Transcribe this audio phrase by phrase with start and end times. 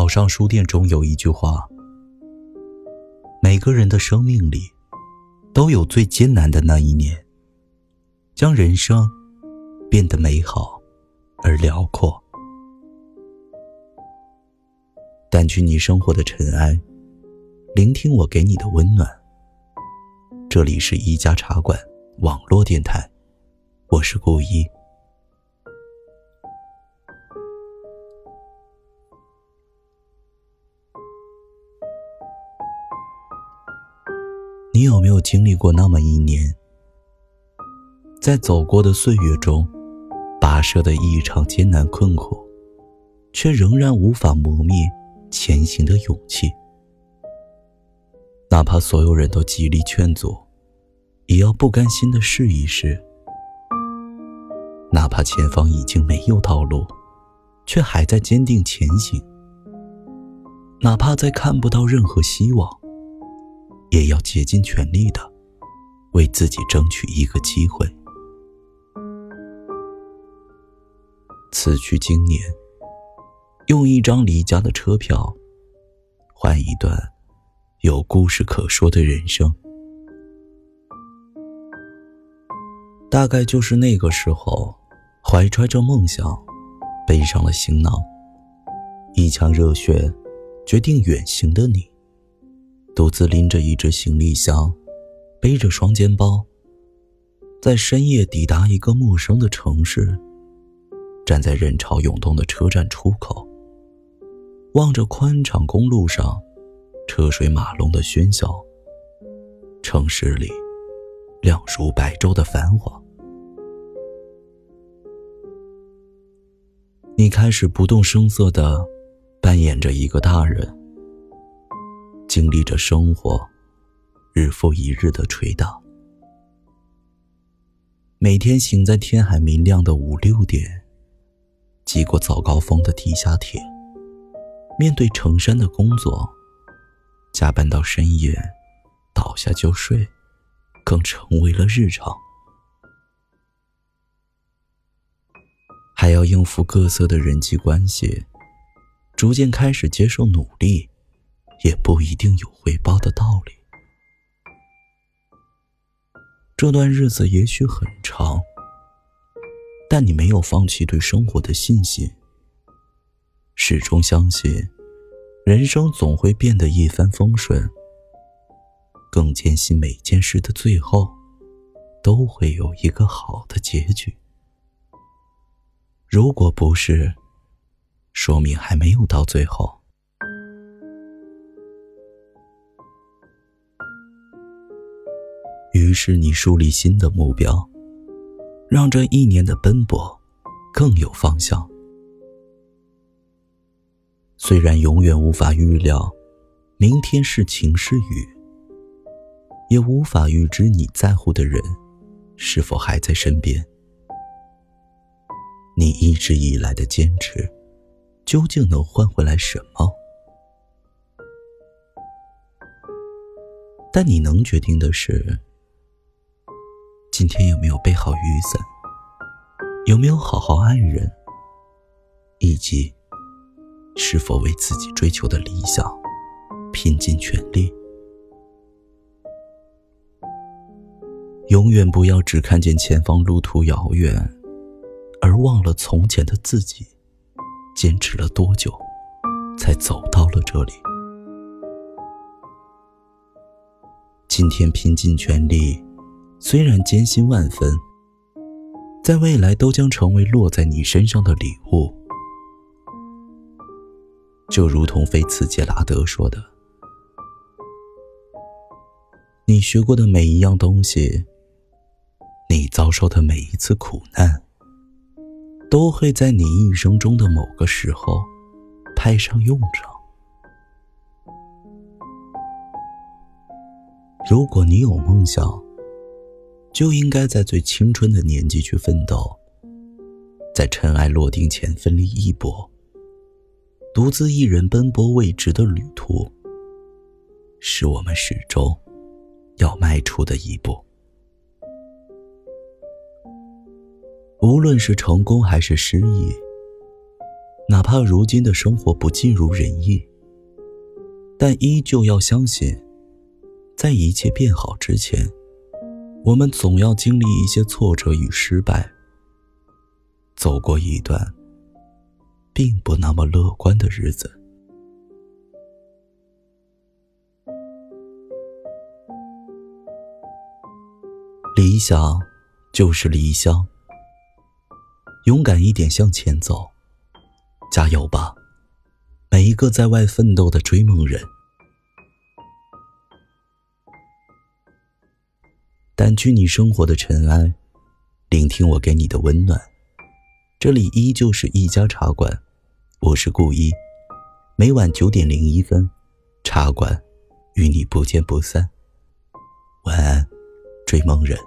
[0.00, 1.68] 岛上书店中有一句话：
[3.42, 4.60] 每个人的生命里，
[5.52, 7.14] 都有最艰难的那一年，
[8.34, 9.06] 将人生
[9.90, 10.80] 变得美好
[11.42, 12.18] 而辽阔。
[15.30, 16.80] 掸去你生活的尘埃，
[17.74, 19.06] 聆听我给你的温暖。
[20.48, 21.78] 这里是一家茶馆
[22.20, 23.06] 网络电台，
[23.88, 24.66] 我是顾一。
[34.80, 36.42] 你有没有经历过那么一年，
[38.18, 39.68] 在走过的岁月中，
[40.40, 42.34] 跋涉的异常艰难困苦，
[43.30, 44.74] 却仍然无法磨灭
[45.30, 46.50] 前行的勇气？
[48.50, 50.34] 哪怕所有人都极力劝阻，
[51.26, 52.96] 也要不甘心的试一试；
[54.90, 56.86] 哪怕前方已经没有道路，
[57.66, 59.20] 却还在坚定前行；
[60.80, 62.79] 哪怕再看不到任何希望。
[63.90, 65.20] 也要竭尽全力的
[66.12, 67.86] 为自己争取一个机会。
[71.52, 72.40] 此去经年，
[73.66, 75.34] 用一张离家的车票，
[76.32, 76.96] 换一段
[77.80, 79.52] 有故事可说的人生。
[83.10, 84.72] 大概就是那个时候，
[85.24, 86.24] 怀揣着梦想，
[87.08, 87.92] 背上了行囊，
[89.14, 90.08] 一腔热血，
[90.64, 91.89] 决定远行的你。
[92.94, 94.72] 独自拎着一只行李箱，
[95.40, 96.44] 背着双肩包，
[97.62, 100.18] 在深夜抵达一个陌生的城市，
[101.24, 103.46] 站在人潮涌动的车站出口，
[104.74, 106.38] 望着宽敞公路上
[107.08, 108.62] 车水马龙的喧嚣，
[109.82, 110.48] 城市里
[111.40, 113.00] 亮如白昼的繁华，
[117.16, 118.84] 你开始不动声色的
[119.40, 120.79] 扮演着一个大人。
[122.30, 123.44] 经历着生活
[124.32, 125.76] 日复一日的捶打，
[128.18, 130.84] 每天醒在天还没亮的五六点，
[131.84, 133.60] 挤过早高峰的地下铁，
[134.78, 136.30] 面对成山的工作，
[137.34, 138.32] 加班到深夜，
[139.12, 140.06] 倒下就睡，
[140.84, 142.16] 更成为了日常。
[145.96, 148.24] 还要应付各色的人际关系，
[149.16, 150.88] 逐渐开始接受努力。
[151.62, 153.52] 也不一定有回报的道理。
[156.56, 158.40] 这段日子也许很长，
[159.88, 162.10] 但你没有放弃对生活的信心，
[163.54, 164.68] 始终相信
[165.46, 167.66] 人生总会变得一帆风顺，
[169.10, 171.10] 更坚信每件事的最后
[172.02, 174.18] 都会有一个好的结局。
[176.06, 177.14] 如果不是，
[178.12, 179.79] 说明还没有到最后。
[185.90, 187.68] 于是你树立新的目标，
[188.68, 190.08] 让这一年的奔波
[190.72, 191.68] 更有方向。
[194.36, 196.08] 虽然永远无法预料
[196.76, 198.28] 明天是晴是雨，
[199.68, 201.60] 也无法预知你在乎的人
[202.36, 203.60] 是否还在身边，
[205.76, 207.52] 你一直以来的坚持，
[208.24, 209.92] 究竟能换回来什么？
[213.92, 215.36] 但你能决定的是。
[217.20, 218.62] 今天有没有备好雨伞？
[219.84, 221.12] 有没有好好爱人？
[222.38, 222.94] 以及
[223.94, 225.84] 是否为自己追求的理想
[226.72, 227.70] 拼尽全力？
[231.48, 234.16] 永远不要只看见前方路途遥远，
[235.20, 236.86] 而忘了从前的自己
[237.76, 238.72] 坚持了多久，
[239.58, 240.72] 才走到了这里。
[244.26, 245.84] 今天拼尽全力。
[246.42, 247.70] 虽然艰辛万分，
[249.04, 251.94] 在未来都将成为落在你身上的礼物。
[254.48, 256.42] 就如同菲茨杰拉德说的
[259.46, 261.26] ：“你学过的每一样东西，
[262.48, 264.42] 你遭受的每一次苦难，
[265.70, 268.18] 都会在你一生中的某个时候
[268.96, 269.92] 派上用场。
[274.28, 275.46] 如果你有梦想。”
[276.80, 279.30] 就应该在最青春的年纪去奋斗，
[280.54, 282.70] 在尘埃落定前奋力一搏。
[283.92, 286.26] 独自一人奔波未知的旅途，
[287.58, 288.74] 是我们始终
[289.58, 290.74] 要迈出的一步。
[294.40, 296.32] 无论是成功还是失意，
[297.68, 300.02] 哪怕如今的生活不尽如人意，
[301.38, 302.74] 但依旧要相信，
[303.76, 305.30] 在一切变好之前，
[306.22, 308.88] 我们总要经历一些挫折与失败，
[310.36, 311.18] 走过一段
[312.52, 314.30] 并不那么乐观的日子。
[321.56, 322.20] 理想
[322.72, 323.66] 就是离乡，
[325.24, 326.68] 勇敢一点向前走，
[327.72, 328.34] 加油吧，
[329.30, 331.20] 每一个在外奋斗的追梦人。
[336.00, 337.52] 掸去你生活的尘埃，
[338.30, 339.60] 聆听我给你的温暖。
[340.58, 342.40] 这里依旧是一家茶馆，
[343.00, 343.70] 我是顾一，
[344.56, 345.90] 每晚九点零一分，
[346.42, 346.98] 茶馆
[347.52, 348.66] 与你不见不散。
[349.84, 350.26] 晚安，
[350.86, 351.38] 追梦人。